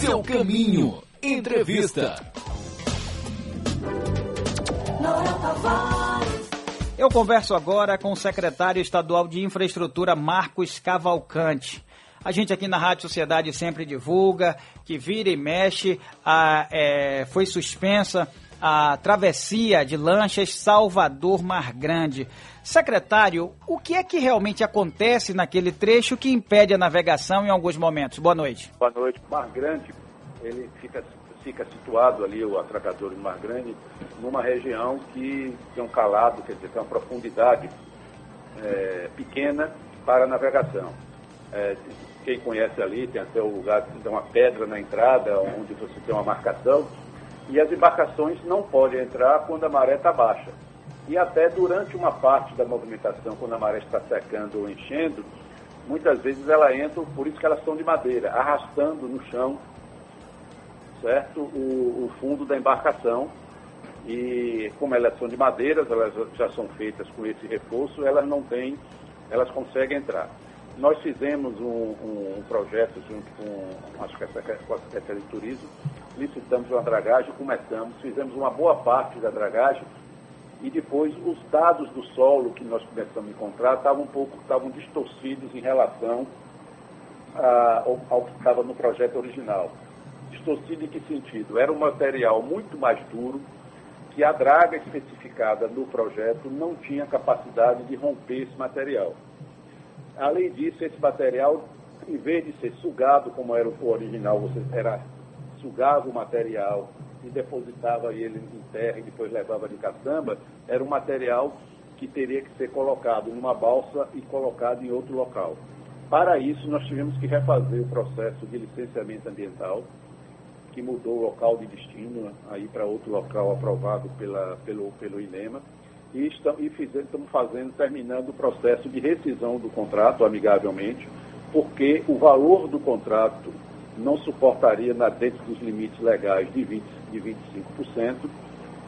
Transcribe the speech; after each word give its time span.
seu 0.00 0.22
caminho. 0.22 1.02
Entrevista. 1.20 2.32
Eu 6.96 7.08
converso 7.08 7.54
agora 7.54 7.98
com 7.98 8.12
o 8.12 8.16
secretário 8.16 8.80
estadual 8.80 9.26
de 9.26 9.42
Infraestrutura, 9.42 10.14
Marcos 10.14 10.78
Cavalcante. 10.78 11.84
A 12.24 12.30
gente 12.30 12.52
aqui 12.52 12.68
na 12.68 12.78
Rádio 12.78 13.02
Sociedade 13.02 13.52
sempre 13.52 13.84
divulga 13.84 14.56
que 14.84 14.98
vira 14.98 15.30
e 15.30 15.36
mexe, 15.36 16.00
a, 16.24 16.68
é, 16.70 17.26
foi 17.26 17.44
suspensa 17.44 18.28
a 18.60 18.96
travessia 18.96 19.84
de 19.84 19.96
lanchas 19.96 20.54
Salvador-Mar 20.54 21.72
Grande. 21.72 22.28
Secretário, 22.62 23.52
o 23.66 23.78
que 23.78 23.94
é 23.94 24.02
que 24.02 24.18
realmente 24.18 24.62
acontece 24.62 25.32
naquele 25.32 25.72
trecho 25.72 26.16
que 26.16 26.30
impede 26.30 26.74
a 26.74 26.78
navegação 26.78 27.46
em 27.46 27.50
alguns 27.50 27.76
momentos? 27.76 28.18
Boa 28.18 28.34
noite. 28.34 28.70
Boa 28.78 28.90
noite. 28.90 29.20
Mar 29.30 29.48
Grande, 29.48 29.94
ele 30.42 30.68
fica, 30.80 31.02
fica 31.42 31.64
situado 31.64 32.24
ali, 32.24 32.44
o 32.44 32.58
atracador 32.58 33.10
de 33.10 33.20
Mar 33.20 33.38
Grande, 33.38 33.74
numa 34.20 34.42
região 34.42 34.98
que 35.14 35.56
tem 35.74 35.82
um 35.82 35.88
calado, 35.88 36.42
quer 36.42 36.54
dizer, 36.54 36.68
tem 36.68 36.82
uma 36.82 36.88
profundidade 36.88 37.70
é, 38.62 39.08
pequena 39.16 39.70
para 40.04 40.24
a 40.24 40.26
navegação. 40.26 40.92
É, 41.52 41.76
quem 42.24 42.38
conhece 42.40 42.82
ali, 42.82 43.06
tem 43.06 43.22
até 43.22 43.40
o 43.40 43.48
lugar, 43.48 43.82
tem 43.82 44.12
uma 44.12 44.20
pedra 44.20 44.66
na 44.66 44.78
entrada, 44.78 45.40
onde 45.40 45.72
você 45.72 45.98
tem 46.04 46.14
uma 46.14 46.24
marcação, 46.24 46.86
e 47.48 47.60
as 47.60 47.70
embarcações 47.72 48.38
não 48.44 48.62
podem 48.62 49.00
entrar 49.00 49.40
quando 49.46 49.64
a 49.64 49.68
maré 49.68 49.94
está 49.94 50.12
baixa. 50.12 50.50
E 51.08 51.16
até 51.16 51.48
durante 51.48 51.96
uma 51.96 52.12
parte 52.12 52.54
da 52.54 52.64
movimentação, 52.64 53.34
quando 53.36 53.54
a 53.54 53.58
maré 53.58 53.78
está 53.78 54.00
secando 54.00 54.60
ou 54.60 54.68
enchendo, 54.68 55.24
muitas 55.86 56.20
vezes 56.20 56.46
ela 56.48 56.74
entra, 56.76 57.02
por 57.16 57.26
isso 57.26 57.38
que 57.38 57.46
elas 57.46 57.64
são 57.64 57.74
de 57.74 57.82
madeira, 57.82 58.30
arrastando 58.30 59.08
no 59.08 59.22
chão, 59.24 59.58
certo, 61.00 61.40
o, 61.40 62.04
o 62.04 62.12
fundo 62.20 62.44
da 62.44 62.56
embarcação. 62.56 63.30
E 64.06 64.72
como 64.78 64.94
elas 64.94 65.18
são 65.18 65.28
de 65.28 65.36
madeira, 65.36 65.86
elas 65.88 66.14
já 66.34 66.48
são 66.50 66.68
feitas 66.68 67.08
com 67.10 67.26
esse 67.26 67.46
reforço, 67.46 68.06
elas 68.06 68.26
não 68.26 68.42
têm, 68.42 68.78
elas 69.30 69.50
conseguem 69.50 69.98
entrar. 69.98 70.28
Nós 70.78 70.98
fizemos 71.02 71.58
um, 71.60 72.36
um, 72.38 72.42
projeto 72.46 73.02
junto 73.08 73.26
com, 73.36 74.04
acho 74.04 74.16
que 74.16 74.24
é 74.24 74.26
com 74.66 74.74
a 74.74 74.78
Secretaria 74.78 75.20
de 75.20 75.28
Turismo, 75.28 75.68
licitamos 76.18 76.70
uma 76.70 76.82
dragagem, 76.82 77.32
começamos, 77.38 77.94
fizemos 78.02 78.34
uma 78.34 78.50
boa 78.50 78.76
parte 78.76 79.18
da 79.20 79.30
dragagem 79.30 79.82
e 80.60 80.68
depois 80.68 81.14
os 81.24 81.38
dados 81.50 81.88
do 81.90 82.02
solo 82.14 82.52
que 82.52 82.64
nós 82.64 82.82
começamos 82.82 83.30
a 83.30 83.32
encontrar 83.32 83.74
estavam 83.74 84.02
um 84.02 84.06
pouco 84.08 84.36
estavam 84.38 84.70
distorcidos 84.70 85.54
em 85.54 85.60
relação 85.60 86.26
a, 87.36 87.82
ao, 87.86 88.00
ao, 88.10 88.22
que 88.24 88.36
estava 88.38 88.62
no 88.62 88.74
projeto 88.74 89.16
original. 89.16 89.70
Distorcido 90.30 90.84
em 90.84 90.88
que 90.88 91.00
sentido? 91.06 91.58
Era 91.58 91.72
um 91.72 91.78
material 91.78 92.42
muito 92.42 92.76
mais 92.76 92.98
duro 93.08 93.40
que 94.14 94.24
a 94.24 94.32
draga 94.32 94.76
especificada 94.76 95.68
no 95.68 95.86
projeto 95.86 96.50
não 96.50 96.74
tinha 96.74 97.06
capacidade 97.06 97.84
de 97.84 97.94
romper 97.94 98.42
esse 98.42 98.56
material. 98.58 99.14
Além 100.16 100.50
disso, 100.50 100.82
esse 100.84 101.00
material, 101.00 101.68
em 102.08 102.16
vez 102.16 102.44
de 102.44 102.52
ser 102.60 102.72
sugado, 102.82 103.30
como 103.30 103.54
era 103.54 103.68
o 103.68 103.88
original, 103.88 104.42
era 104.72 105.00
sugava 105.60 106.08
o 106.08 106.12
material 106.12 106.90
e 107.24 107.28
depositava 107.28 108.12
ele 108.12 108.38
em 108.38 108.72
terra 108.72 108.98
e 108.98 109.02
depois 109.02 109.32
levava 109.32 109.68
de 109.68 109.76
caçamba, 109.76 110.38
era 110.66 110.82
um 110.82 110.88
material 110.88 111.56
que 111.96 112.06
teria 112.06 112.42
que 112.42 112.50
ser 112.56 112.70
colocado 112.70 113.28
numa 113.30 113.52
balsa 113.52 114.08
e 114.14 114.20
colocado 114.22 114.84
em 114.84 114.90
outro 114.90 115.14
local. 115.14 115.56
Para 116.08 116.38
isso, 116.38 116.68
nós 116.68 116.86
tivemos 116.86 117.16
que 117.18 117.26
refazer 117.26 117.82
o 117.82 117.88
processo 117.88 118.46
de 118.46 118.58
licenciamento 118.58 119.28
ambiental, 119.28 119.82
que 120.72 120.80
mudou 120.80 121.18
o 121.18 121.22
local 121.22 121.56
de 121.56 121.66
destino 121.66 122.30
aí 122.50 122.68
para 122.68 122.84
outro 122.84 123.10
local 123.10 123.52
aprovado 123.52 124.08
pela, 124.16 124.56
pelo, 124.64 124.92
pelo 124.92 125.20
INEMA 125.20 125.60
e, 126.14 126.26
estamos, 126.28 126.60
e 126.60 126.70
fizemos, 126.70 127.06
estamos 127.06 127.28
fazendo, 127.30 127.72
terminando 127.76 128.30
o 128.30 128.32
processo 128.32 128.88
de 128.88 129.00
rescisão 129.00 129.58
do 129.58 129.68
contrato 129.68 130.24
amigavelmente, 130.24 131.06
porque 131.52 132.02
o 132.08 132.16
valor 132.16 132.68
do 132.68 132.78
contrato 132.78 133.52
não 133.98 134.16
suportaria, 134.18 134.94
na, 134.94 135.08
dentro 135.08 135.44
dos 135.44 135.58
limites 135.60 135.98
legais 136.00 136.52
de, 136.52 136.64
20, 136.64 136.82
de 137.10 137.20
25%, 137.20 138.16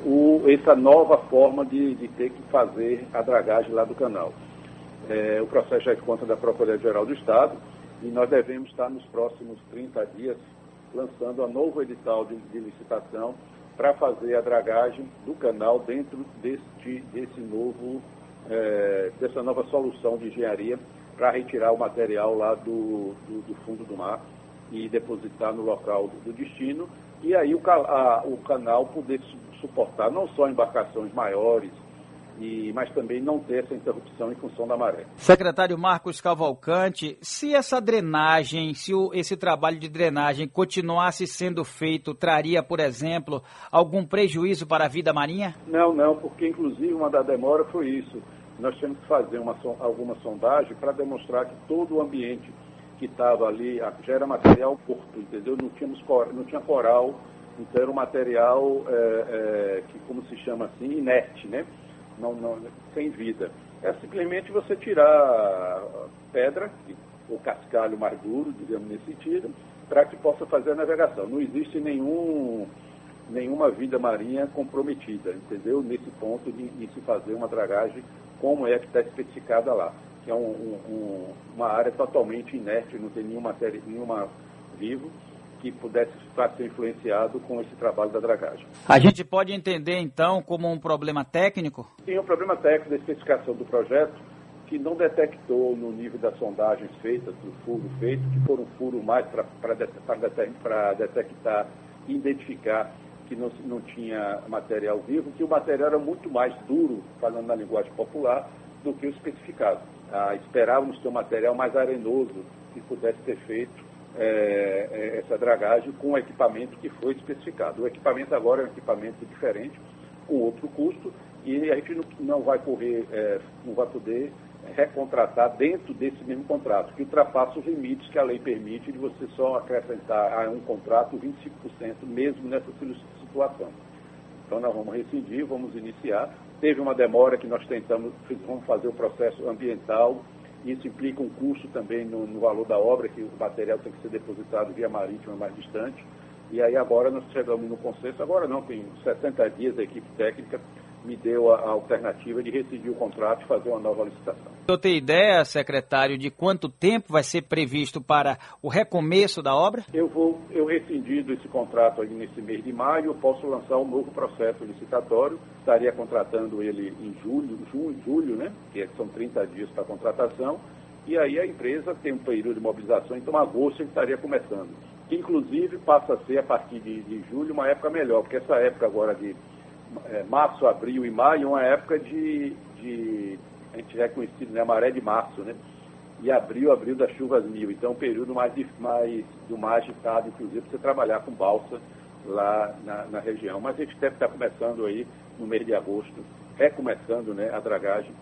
o, 0.04 0.42
essa 0.46 0.74
nova 0.74 1.18
forma 1.18 1.64
de, 1.64 1.94
de, 1.94 2.08
ter 2.08 2.30
que 2.30 2.42
fazer 2.50 3.06
a 3.12 3.20
dragagem 3.20 3.72
lá 3.72 3.84
do 3.84 3.94
canal. 3.94 4.32
É, 5.08 5.40
o 5.42 5.46
processo 5.46 5.84
já 5.84 5.92
é 5.92 5.96
conta 5.96 6.24
da 6.24 6.36
Procuradoria-Geral 6.36 7.04
do 7.04 7.12
Estado 7.12 7.56
e 8.02 8.06
nós 8.06 8.30
devemos 8.30 8.70
estar 8.70 8.88
nos 8.88 9.04
próximos 9.06 9.58
30 9.70 10.06
dias 10.16 10.36
lançando 10.94 11.44
a 11.44 11.48
novo 11.48 11.82
edital 11.82 12.24
de, 12.24 12.36
de 12.36 12.58
licitação 12.58 13.34
para 13.76 13.94
fazer 13.94 14.36
a 14.36 14.40
dragagem 14.40 15.06
do 15.24 15.34
canal 15.34 15.78
dentro 15.78 16.18
deste, 16.42 17.00
desse 17.12 17.40
novo, 17.40 18.00
é, 18.48 19.10
dessa 19.20 19.42
nova 19.42 19.64
solução 19.64 20.16
de 20.16 20.28
engenharia 20.28 20.78
para 21.16 21.30
retirar 21.30 21.72
o 21.72 21.78
material 21.78 22.36
lá 22.36 22.54
do, 22.54 23.14
do, 23.26 23.46
do, 23.46 23.54
fundo 23.66 23.84
do 23.84 23.96
mar 23.96 24.20
e 24.70 24.88
depositar 24.88 25.52
no 25.52 25.62
local 25.62 26.08
do, 26.08 26.24
do 26.24 26.32
destino 26.32 26.88
e 27.22 27.34
aí 27.34 27.54
o, 27.54 27.60
a, 27.70 28.22
o 28.24 28.38
canal 28.38 28.86
poder 28.86 29.20
suportar 29.60 30.10
não 30.10 30.26
só 30.28 30.48
embarcações 30.48 31.12
maiores, 31.12 31.70
e, 32.38 32.72
mas 32.72 32.90
também 32.94 33.20
não 33.20 33.38
ter 33.38 33.64
essa 33.64 33.74
interrupção 33.74 34.32
em 34.32 34.34
função 34.34 34.66
da 34.66 34.74
maré. 34.74 35.04
Secretário 35.16 35.76
Marcos 35.76 36.22
Cavalcante, 36.22 37.18
se 37.20 37.54
essa 37.54 37.78
drenagem, 37.78 38.72
se 38.72 38.94
o, 38.94 39.10
esse 39.12 39.36
trabalho 39.36 39.78
de 39.78 39.90
drenagem 39.90 40.48
continuasse 40.48 41.26
sendo 41.26 41.62
feito, 41.62 42.14
traria, 42.14 42.62
por 42.62 42.80
exemplo, 42.80 43.42
algum 43.70 44.06
prejuízo 44.06 44.66
para 44.66 44.86
a 44.86 44.88
vida 44.88 45.12
marinha? 45.12 45.54
Não, 45.66 45.94
não, 45.94 46.16
porque 46.16 46.48
inclusive 46.48 46.94
uma 46.94 47.10
da 47.10 47.20
demora 47.20 47.64
foi 47.66 47.90
isso. 47.90 48.22
Nós 48.58 48.74
tínhamos 48.76 48.98
que 49.00 49.06
fazer 49.06 49.38
uma, 49.38 49.54
alguma 49.78 50.14
sondagem 50.22 50.74
para 50.76 50.92
demonstrar 50.92 51.44
que 51.44 51.54
todo 51.68 51.96
o 51.96 52.00
ambiente 52.00 52.50
que 53.00 53.06
estava 53.06 53.48
ali 53.48 53.80
já 54.06 54.12
era 54.12 54.26
material 54.26 54.78
porto, 54.86 55.18
entendeu? 55.18 55.56
Não, 55.56 55.70
tínhamos, 55.70 56.04
não 56.34 56.44
tinha 56.44 56.60
coral, 56.60 57.18
então 57.58 57.80
era 57.80 57.90
um 57.90 57.94
material 57.94 58.84
é, 58.86 58.92
é, 58.92 59.82
que, 59.88 59.98
como 60.00 60.22
se 60.26 60.36
chama 60.36 60.66
assim, 60.66 60.98
inerte, 60.98 61.48
né? 61.48 61.64
não, 62.20 62.34
não, 62.34 62.58
sem 62.92 63.08
vida. 63.08 63.50
É 63.82 63.94
simplesmente 63.94 64.52
você 64.52 64.76
tirar 64.76 65.82
pedra, 66.30 66.70
ou 67.30 67.38
cascalho 67.38 67.98
mais 67.98 68.20
duro, 68.20 68.52
digamos 68.52 68.86
nesse 68.86 69.04
sentido, 69.06 69.50
para 69.88 70.04
que 70.04 70.16
possa 70.16 70.44
fazer 70.44 70.72
a 70.72 70.74
navegação. 70.74 71.26
Não 71.26 71.40
existe 71.40 71.80
nenhum, 71.80 72.66
nenhuma 73.30 73.70
vida 73.70 73.98
marinha 73.98 74.46
comprometida, 74.46 75.30
entendeu? 75.30 75.80
Nesse 75.80 76.10
ponto 76.20 76.52
de, 76.52 76.68
de 76.68 76.86
se 76.92 77.00
fazer 77.00 77.32
uma 77.32 77.48
dragagem 77.48 78.04
como 78.40 78.66
é 78.66 78.78
que 78.78 78.86
está 78.86 79.00
especificada 79.00 79.72
lá, 79.72 79.92
que 80.24 80.30
é 80.30 80.34
um, 80.34 80.78
um, 80.88 81.32
uma 81.54 81.68
área 81.68 81.92
totalmente 81.92 82.56
inerte, 82.56 82.98
não 82.98 83.08
tem 83.10 83.24
nenhuma 83.24 83.52
matéria, 83.52 83.80
nenhuma 83.86 84.28
vivo, 84.78 85.10
que 85.60 85.70
pudesse 85.70 86.12
estar 86.28 86.48
ser 86.56 86.66
influenciado 86.66 87.38
com 87.40 87.60
esse 87.60 87.74
trabalho 87.76 88.10
da 88.10 88.18
dragagem. 88.18 88.66
A 88.88 88.98
gente 88.98 89.22
pode 89.24 89.52
entender, 89.52 89.98
então, 89.98 90.42
como 90.42 90.70
um 90.70 90.78
problema 90.78 91.24
técnico? 91.24 91.86
Sim, 92.04 92.18
um 92.18 92.24
problema 92.24 92.56
técnico 92.56 92.90
da 92.90 92.96
especificação 92.96 93.54
do 93.54 93.64
projeto, 93.64 94.14
que 94.66 94.78
não 94.78 94.94
detectou 94.94 95.76
no 95.76 95.90
nível 95.92 96.18
das 96.18 96.38
sondagens 96.38 96.90
feitas, 97.02 97.34
do 97.36 97.52
furo 97.64 97.90
feito, 97.98 98.22
que 98.30 98.40
foram 98.46 98.62
um 98.62 98.78
furo 98.78 99.02
mais 99.02 99.26
para 99.26 99.74
detectar 100.94 101.66
e 102.08 102.14
identificar 102.14 102.90
que 103.28 103.36
não, 103.36 103.50
não 103.64 103.80
tinha 103.80 104.40
material 104.48 104.98
vivo, 105.06 105.30
que 105.32 105.44
o 105.44 105.48
material 105.48 105.88
era 105.88 105.98
muito 105.98 106.30
mais 106.30 106.54
duro, 106.66 107.02
falando 107.20 107.46
na 107.46 107.54
linguagem 107.54 107.92
popular, 107.92 108.48
do 108.82 108.92
que 108.92 109.06
o 109.06 109.10
especificado. 109.10 109.80
Ah, 110.12 110.34
esperávamos 110.34 110.98
ter 111.00 111.08
um 111.08 111.12
material 111.12 111.54
mais 111.54 111.76
arenoso 111.76 112.44
que 112.72 112.80
pudesse 112.82 113.18
ser 113.24 113.36
feito 113.46 113.90
é, 114.18 115.22
essa 115.22 115.38
dragagem 115.38 115.92
com 115.92 116.12
o 116.12 116.18
equipamento 116.18 116.76
que 116.78 116.88
foi 116.88 117.12
especificado. 117.14 117.82
O 117.82 117.86
equipamento 117.86 118.34
agora 118.34 118.62
é 118.62 118.64
um 118.64 118.68
equipamento 118.68 119.24
diferente, 119.26 119.78
com 120.26 120.34
outro 120.36 120.68
custo, 120.68 121.12
e 121.44 121.70
a 121.70 121.76
gente 121.76 121.94
não, 121.94 122.04
não 122.20 122.42
vai 122.42 122.58
correr, 122.58 123.06
é, 123.12 123.40
não 123.64 123.74
vai 123.74 123.86
poder 123.86 124.32
recontratar 124.76 125.56
dentro 125.56 125.94
desse 125.94 126.22
mesmo 126.24 126.44
contrato, 126.44 126.94
que 126.94 127.02
ultrapassa 127.02 127.58
os 127.58 127.64
limites 127.64 128.08
que 128.10 128.18
a 128.18 128.22
lei 128.22 128.38
permite 128.38 128.92
de 128.92 128.98
você 128.98 129.26
só 129.34 129.56
acrescentar 129.56 130.32
a 130.32 130.50
um 130.50 130.60
contrato 130.60 131.18
25% 131.18 131.94
mesmo 132.02 132.48
nessa 132.48 132.70
situação. 133.20 133.68
Então 134.50 134.58
nós 134.58 134.74
vamos 134.74 134.92
rescindir, 134.92 135.46
vamos 135.46 135.76
iniciar. 135.76 136.28
Teve 136.60 136.80
uma 136.80 136.92
demora 136.92 137.38
que 137.38 137.46
nós 137.46 137.64
tentamos, 137.68 138.12
vamos 138.44 138.64
fazer 138.64 138.88
o 138.88 138.92
processo 138.92 139.48
ambiental, 139.48 140.24
isso 140.64 140.88
implica 140.88 141.22
um 141.22 141.28
custo 141.28 141.68
também 141.68 142.04
no, 142.04 142.26
no, 142.26 142.40
valor 142.40 142.66
da 142.66 142.76
obra, 142.76 143.08
que 143.08 143.22
o 143.22 143.30
material 143.38 143.78
tem 143.78 143.92
que 143.92 144.02
ser 144.02 144.08
depositado 144.08 144.74
via 144.74 144.88
marítima 144.88 145.36
mais 145.36 145.54
distante. 145.54 146.04
E 146.50 146.60
aí 146.60 146.76
agora 146.76 147.12
nós 147.12 147.22
chegamos 147.30 147.70
no 147.70 147.76
consenso, 147.76 148.20
agora 148.20 148.48
não, 148.48 148.60
tem 148.62 148.84
60 149.04 149.50
dias 149.50 149.78
a 149.78 149.84
equipe 149.84 150.06
técnica 150.16 150.60
me 151.04 151.16
deu 151.16 151.52
a, 151.52 151.56
a 151.60 151.70
alternativa 151.70 152.42
de 152.42 152.50
rescindir 152.50 152.90
o 152.90 152.94
contrato 152.94 153.42
e 153.42 153.46
fazer 153.46 153.68
uma 153.68 153.80
nova 153.80 154.04
licitação. 154.04 154.52
Eu 154.68 154.78
tenho 154.78 154.96
ideia, 154.96 155.44
secretário, 155.44 156.16
de 156.16 156.30
quanto 156.30 156.68
tempo 156.68 157.12
vai 157.12 157.22
ser 157.22 157.42
previsto 157.42 158.00
para 158.00 158.38
o 158.62 158.68
recomeço 158.68 159.42
da 159.42 159.54
obra? 159.54 159.84
Eu 159.92 160.08
vou, 160.08 160.38
eu 160.50 160.66
rescindindo 160.66 161.32
esse 161.32 161.48
contrato 161.48 162.02
aí 162.02 162.10
nesse 162.10 162.40
mês 162.40 162.62
de 162.62 162.72
maio, 162.72 163.06
eu 163.06 163.14
posso 163.14 163.46
lançar 163.46 163.76
um 163.78 163.88
novo 163.88 164.10
processo 164.10 164.64
licitatório. 164.64 165.40
Estaria 165.58 165.92
contratando 165.92 166.62
ele 166.62 166.94
em 167.00 167.14
julho, 167.22 167.58
junho, 167.72 167.96
julho, 168.04 168.36
né? 168.36 168.52
Que 168.72 168.86
são 168.96 169.08
30 169.08 169.46
dias 169.48 169.70
para 169.70 169.82
a 169.82 169.86
contratação. 169.86 170.60
E 171.06 171.18
aí 171.18 171.38
a 171.38 171.46
empresa 171.46 171.94
tem 172.02 172.12
um 172.12 172.18
período 172.18 172.54
de 172.54 172.60
mobilização, 172.60 173.16
então 173.16 173.36
agosto 173.36 173.80
ele 173.80 173.88
estaria 173.88 174.16
começando. 174.16 174.68
Inclusive 175.10 175.78
passa 175.78 176.14
a 176.14 176.18
ser 176.18 176.38
a 176.38 176.42
partir 176.42 176.78
de, 176.78 177.02
de 177.02 177.24
julho 177.28 177.52
uma 177.52 177.66
época 177.68 177.90
melhor, 177.90 178.22
porque 178.22 178.36
essa 178.36 178.54
época 178.56 178.86
agora 178.86 179.14
de 179.14 179.34
é, 180.06 180.22
março, 180.24 180.66
abril 180.66 181.04
e 181.04 181.10
maio, 181.10 181.48
uma 181.48 181.62
época 181.62 181.98
de, 181.98 182.50
de 182.80 183.38
a 183.72 183.76
gente 183.76 184.00
é 184.00 184.08
conhecido, 184.08 184.52
né, 184.52 184.64
maré 184.64 184.90
de 184.90 185.00
março, 185.00 185.40
né? 185.42 185.54
E 186.22 186.30
abril, 186.30 186.70
abril 186.70 186.96
das 186.96 187.10
chuvas 187.12 187.44
mil. 187.44 187.70
Então, 187.70 187.92
um 187.92 187.96
período 187.96 188.34
mais, 188.34 188.52
mais 188.78 189.24
do 189.48 189.56
mar 189.56 189.76
agitado, 189.76 190.28
inclusive, 190.28 190.60
para 190.60 190.70
você 190.70 190.78
trabalhar 190.78 191.20
com 191.20 191.32
balsa 191.32 191.80
lá 192.26 192.74
na, 192.84 193.04
na, 193.06 193.20
região. 193.20 193.60
Mas 193.60 193.76
a 193.80 193.84
gente 193.84 193.96
deve 193.96 194.16
estar 194.16 194.28
começando 194.28 194.84
aí 194.84 195.06
no 195.38 195.46
mês 195.46 195.64
de 195.64 195.74
agosto, 195.74 196.22
recomeçando 196.58 197.32
né, 197.32 197.50
a 197.54 197.58
dragagem 197.58 198.12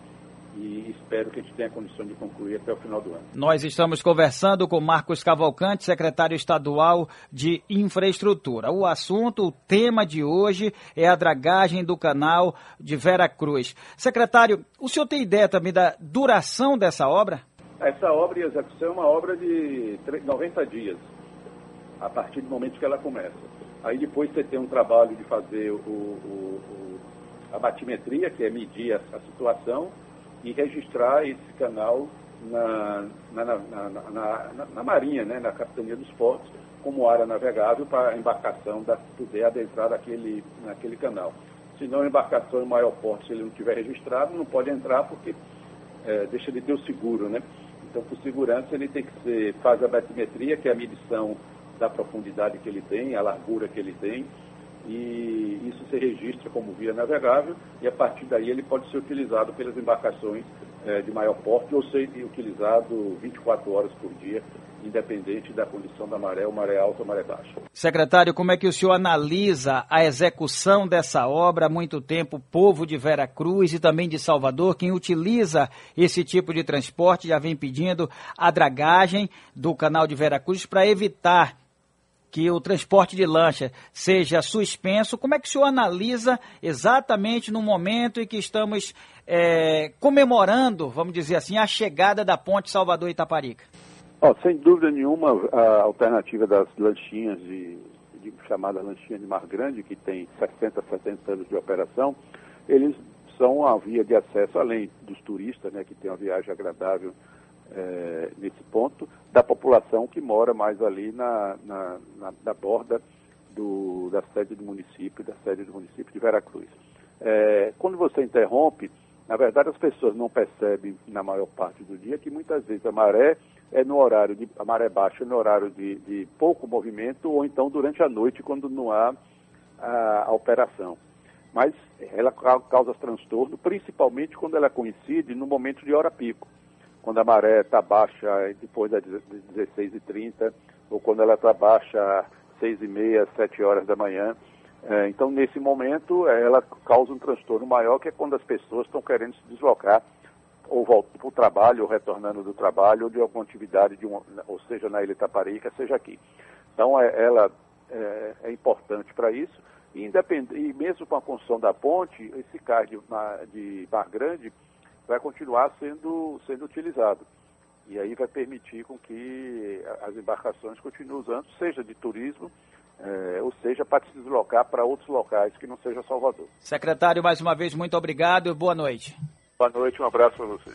e 0.59 0.91
espero 0.91 1.29
que 1.29 1.39
a 1.39 1.43
gente 1.43 1.55
tenha 1.55 1.69
condição 1.69 2.05
de 2.05 2.13
concluir 2.15 2.57
até 2.57 2.73
o 2.73 2.75
final 2.75 3.01
do 3.01 3.13
ano. 3.13 3.23
Nós 3.33 3.63
estamos 3.63 4.01
conversando 4.01 4.67
com 4.67 4.81
Marcos 4.81 5.23
Cavalcante, 5.23 5.85
secretário 5.85 6.35
estadual 6.35 7.07
de 7.31 7.63
Infraestrutura. 7.69 8.71
O 8.71 8.85
assunto, 8.85 9.47
o 9.47 9.51
tema 9.51 10.05
de 10.05 10.23
hoje 10.23 10.73
é 10.95 11.07
a 11.07 11.15
dragagem 11.15 11.83
do 11.83 11.97
canal 11.97 12.55
de 12.79 12.95
Vera 12.97 13.29
Cruz. 13.29 13.73
Secretário, 13.95 14.65
o 14.79 14.89
senhor 14.89 15.07
tem 15.07 15.21
ideia 15.21 15.47
também 15.47 15.71
da 15.71 15.95
duração 15.99 16.77
dessa 16.77 17.07
obra? 17.07 17.41
Essa 17.79 18.11
obra 18.11 18.39
e 18.39 18.43
execução 18.43 18.89
é 18.89 18.91
uma 18.91 19.07
obra 19.07 19.37
de 19.37 19.97
90 20.25 20.65
dias, 20.65 20.97
a 22.01 22.09
partir 22.09 22.41
do 22.41 22.49
momento 22.49 22.77
que 22.77 22.83
ela 22.83 22.97
começa. 22.97 23.37
Aí 23.81 23.97
depois 23.97 24.29
você 24.31 24.43
tem 24.43 24.59
um 24.59 24.67
trabalho 24.67 25.15
de 25.15 25.23
fazer 25.23 25.71
o, 25.71 25.77
o, 25.77 26.59
o 26.67 26.99
a 27.51 27.57
batimetria, 27.57 28.29
que 28.29 28.43
é 28.43 28.49
medir 28.49 28.93
a, 28.93 28.99
a 29.13 29.19
situação, 29.21 29.89
e 30.43 30.51
registrar 30.51 31.27
esse 31.27 31.53
canal 31.57 32.07
na, 32.49 33.05
na, 33.33 33.45
na, 33.45 34.65
na, 34.73 34.83
Marinha, 34.83 35.25
né, 35.25 35.39
na 35.39 35.51
Capitania 35.51 35.95
dos 35.95 36.09
Portos, 36.11 36.49
como 36.83 37.09
área 37.09 37.25
navegável 37.25 37.85
para 37.85 38.09
a 38.09 38.17
embarcação 38.17 38.83
da, 38.83 38.95
poder 39.17 39.43
adentrar 39.43 39.89
naquele, 39.89 40.43
naquele 40.65 40.95
canal. 40.95 41.33
Se 41.77 41.87
não, 41.87 42.01
a 42.01 42.07
embarcação 42.07 42.61
em 42.61 42.65
maior 42.65 42.91
porte, 43.01 43.27
se 43.27 43.33
ele 43.33 43.43
não 43.43 43.49
tiver 43.49 43.75
registrado, 43.75 44.33
não 44.33 44.45
pode 44.45 44.69
entrar 44.69 45.03
porque 45.03 45.35
é, 46.05 46.25
deixa 46.27 46.51
de 46.51 46.61
ter 46.61 46.73
o 46.73 46.79
seguro, 46.79 47.29
né? 47.29 47.41
Então, 47.89 48.01
por 48.03 48.17
segurança, 48.19 48.75
ele 48.75 48.87
tem 48.87 49.03
que 49.03 49.23
ser, 49.23 49.53
faz 49.55 49.83
a 49.83 49.87
batimetria, 49.87 50.55
que 50.55 50.69
é 50.69 50.71
a 50.71 50.75
medição 50.75 51.35
da 51.79 51.89
profundidade 51.89 52.57
que 52.59 52.69
ele 52.69 52.81
tem, 52.81 53.15
a 53.15 53.21
largura 53.21 53.67
que 53.67 53.79
ele 53.79 53.93
tem, 53.99 54.25
e 54.87 55.69
isso 55.69 55.83
se 55.89 55.97
registra 55.97 56.49
como 56.49 56.73
via 56.73 56.93
navegável 56.93 57.55
e 57.81 57.87
a 57.87 57.91
partir 57.91 58.25
daí 58.25 58.49
ele 58.49 58.63
pode 58.63 58.89
ser 58.89 58.97
utilizado 58.97 59.53
pelas 59.53 59.75
embarcações 59.77 60.43
eh, 60.85 61.01
de 61.01 61.11
maior 61.11 61.35
porte 61.35 61.75
ou 61.75 61.83
ser 61.91 62.09
utilizado 62.23 63.17
24 63.21 63.69
horas 63.71 63.91
por 64.01 64.13
dia, 64.13 64.41
independente 64.81 65.51
da 65.51 65.65
condição 65.65 66.07
da 66.07 66.17
maré, 66.17 66.47
ou 66.47 66.53
maré 66.53 66.79
alta 66.79 67.01
ou 67.01 67.05
maré 67.05 67.21
baixa. 67.21 67.53
Secretário, 67.73 68.33
como 68.33 68.53
é 68.53 68.57
que 68.57 68.65
o 68.65 68.71
senhor 68.71 68.93
analisa 68.93 69.85
a 69.89 70.05
execução 70.05 70.87
dessa 70.87 71.27
obra 71.27 71.65
há 71.65 71.69
muito 71.69 71.99
tempo, 71.99 72.39
povo 72.39 72.85
de 72.85 72.95
Vera 72.95 73.27
Cruz 73.27 73.73
e 73.73 73.79
também 73.79 74.07
de 74.07 74.17
Salvador, 74.17 74.77
quem 74.77 74.93
utiliza 74.93 75.69
esse 75.97 76.23
tipo 76.23 76.53
de 76.53 76.63
transporte 76.63 77.27
já 77.27 77.37
vem 77.37 77.57
pedindo 77.57 78.09
a 78.37 78.49
dragagem 78.49 79.29
do 79.53 79.75
canal 79.75 80.07
de 80.07 80.15
Vera 80.15 80.39
Cruz 80.39 80.65
para 80.65 80.87
evitar 80.87 81.58
que 82.31 82.49
o 82.49 82.59
transporte 82.59 83.15
de 83.15 83.25
lancha 83.25 83.71
seja 83.91 84.41
suspenso, 84.41 85.17
como 85.17 85.35
é 85.35 85.39
que 85.39 85.47
o 85.47 85.51
senhor 85.51 85.65
analisa 85.65 86.39
exatamente 86.61 87.51
no 87.51 87.61
momento 87.61 88.21
em 88.21 88.27
que 88.27 88.37
estamos 88.37 88.93
é, 89.25 89.91
comemorando, 89.99 90.89
vamos 90.89 91.13
dizer 91.13 91.35
assim, 91.35 91.57
a 91.57 91.67
chegada 91.67 92.23
da 92.23 92.37
ponte 92.37 92.69
Salvador-Itaparica? 92.69 93.63
Oh, 94.21 94.35
sem 94.41 94.57
dúvida 94.57 94.91
nenhuma, 94.91 95.29
a 95.53 95.81
alternativa 95.83 96.45
das 96.45 96.67
lanchinhas 96.77 97.39
de, 97.39 97.77
de 98.21 98.33
chamada 98.47 98.81
lanchinha 98.81 99.17
de 99.17 99.25
Mar 99.25 99.45
Grande, 99.47 99.81
que 99.81 99.95
tem 99.95 100.27
60, 100.39 100.83
70 100.89 101.31
anos 101.31 101.47
de 101.47 101.55
operação, 101.55 102.15
eles 102.67 102.95
são 103.37 103.65
a 103.65 103.77
via 103.77 104.03
de 104.03 104.13
acesso, 104.13 104.59
além 104.59 104.89
dos 105.03 105.19
turistas, 105.21 105.71
né, 105.71 105.85
que 105.85 105.95
tem 105.95 106.11
uma 106.11 106.17
viagem 106.17 106.51
agradável 106.51 107.13
é, 107.75 108.31
nesse 108.37 108.63
ponto, 108.71 109.07
da 109.31 109.43
população 109.43 110.07
que 110.07 110.21
mora 110.21 110.53
mais 110.53 110.81
ali 110.81 111.11
na, 111.11 111.57
na, 111.65 111.97
na, 112.17 112.33
na 112.43 112.53
borda 112.53 113.01
do, 113.51 114.09
da 114.11 114.21
sede 114.33 114.55
do 114.55 114.63
município, 114.63 115.23
da 115.23 115.33
sede 115.43 115.63
do 115.63 115.73
município 115.73 116.11
de 116.11 116.19
Veracruz. 116.19 116.67
É, 117.21 117.73
quando 117.77 117.97
você 117.97 118.23
interrompe, 118.23 118.89
na 119.27 119.35
verdade 119.35 119.69
as 119.69 119.77
pessoas 119.77 120.15
não 120.15 120.29
percebem 120.29 120.97
na 121.07 121.21
maior 121.21 121.47
parte 121.47 121.83
do 121.83 121.97
dia 121.97 122.17
que 122.17 122.29
muitas 122.29 122.63
vezes 122.65 122.85
a 122.85 122.91
maré 122.91 123.37
é 123.71 123.83
no 123.83 123.97
horário 123.97 124.35
de 124.35 124.49
a 124.57 124.65
maré 124.65 124.89
baixa 124.89 125.23
é 125.23 125.27
no 125.27 125.35
horário 125.35 125.69
de, 125.69 125.95
de 125.99 126.27
pouco 126.37 126.67
movimento 126.67 127.29
ou 127.29 127.45
então 127.45 127.69
durante 127.69 128.01
a 128.01 128.09
noite 128.09 128.41
quando 128.41 128.69
não 128.69 128.91
há 128.91 129.13
a, 129.77 130.23
a 130.27 130.31
operação. 130.31 130.97
Mas 131.53 131.73
ela 132.13 132.31
causa 132.31 132.93
transtorno, 132.93 133.57
principalmente 133.57 134.37
quando 134.37 134.55
ela 134.55 134.69
coincide 134.69 135.35
no 135.35 135.47
momento 135.47 135.83
de 135.83 135.93
hora 135.93 136.09
pico 136.09 136.47
quando 137.01 137.19
a 137.19 137.23
maré 137.23 137.61
está 137.61 137.81
baixa 137.81 138.53
depois 138.59 138.91
das 138.91 139.03
16h30, 139.03 140.53
ou 140.89 140.99
quando 140.99 141.21
ela 141.21 141.35
está 141.35 141.53
baixa 141.53 142.19
às 142.19 142.61
6h30, 142.61 143.27
7 143.35 143.63
horas 143.63 143.85
da 143.85 143.95
manhã. 143.95 144.35
É, 144.83 145.09
então, 145.09 145.29
nesse 145.29 145.59
momento, 145.59 146.27
ela 146.27 146.61
causa 146.85 147.11
um 147.11 147.19
transtorno 147.19 147.65
maior, 147.65 147.99
que 147.99 148.07
é 148.07 148.11
quando 148.11 148.35
as 148.35 148.43
pessoas 148.43 148.85
estão 148.85 149.01
querendo 149.01 149.35
se 149.35 149.43
deslocar, 149.49 150.01
ou 150.67 150.85
voltando 150.85 151.19
para 151.19 151.27
o 151.27 151.31
trabalho, 151.31 151.83
ou 151.83 151.89
retornando 151.89 152.43
do 152.43 152.53
trabalho, 152.53 153.05
ou 153.05 153.09
de 153.09 153.19
alguma 153.19 153.43
atividade, 153.43 153.97
de 153.97 154.05
ou 154.05 154.59
seja 154.67 154.89
na 154.89 155.03
Ilha 155.03 155.11
Itaparica, 155.11 155.71
seja 155.75 155.95
aqui. 155.95 156.19
Então, 156.73 156.99
é, 156.99 157.21
ela 157.21 157.51
é, 157.89 158.33
é 158.43 158.51
importante 158.51 159.13
para 159.13 159.31
isso. 159.31 159.61
E, 159.93 160.05
e 160.05 160.73
mesmo 160.73 161.05
com 161.05 161.15
a 161.15 161.21
construção 161.21 161.59
da 161.59 161.73
ponte, 161.73 162.31
esse 162.37 162.59
cais 162.59 162.89
de, 162.89 162.99
de 163.51 163.87
Mar 163.91 164.07
Grande 164.07 164.53
continuar 165.39 165.71
sendo, 165.79 166.39
sendo 166.45 166.65
utilizado. 166.65 167.25
E 167.87 167.97
aí 167.97 168.13
vai 168.13 168.27
permitir 168.27 168.83
com 168.83 168.97
que 168.97 169.81
as 170.01 170.15
embarcações 170.15 170.79
continuem 170.79 171.21
usando, 171.21 171.45
seja 171.57 171.83
de 171.83 171.95
turismo, 171.95 172.51
é, 172.99 173.41
ou 173.41 173.51
seja, 173.61 173.85
para 173.85 174.05
se 174.05 174.11
deslocar 174.11 174.65
para 174.65 174.83
outros 174.83 175.07
locais 175.07 175.55
que 175.57 175.65
não 175.65 175.77
seja 175.77 176.03
Salvador. 176.03 176.47
Secretário, 176.59 177.23
mais 177.23 177.39
uma 177.41 177.55
vez, 177.55 177.73
muito 177.73 177.95
obrigado 177.97 178.49
e 178.49 178.53
boa 178.53 178.75
noite. 178.75 179.17
Boa 179.57 179.71
noite, 179.71 180.01
um 180.01 180.05
abraço 180.05 180.35
para 180.35 180.45
você. 180.45 180.71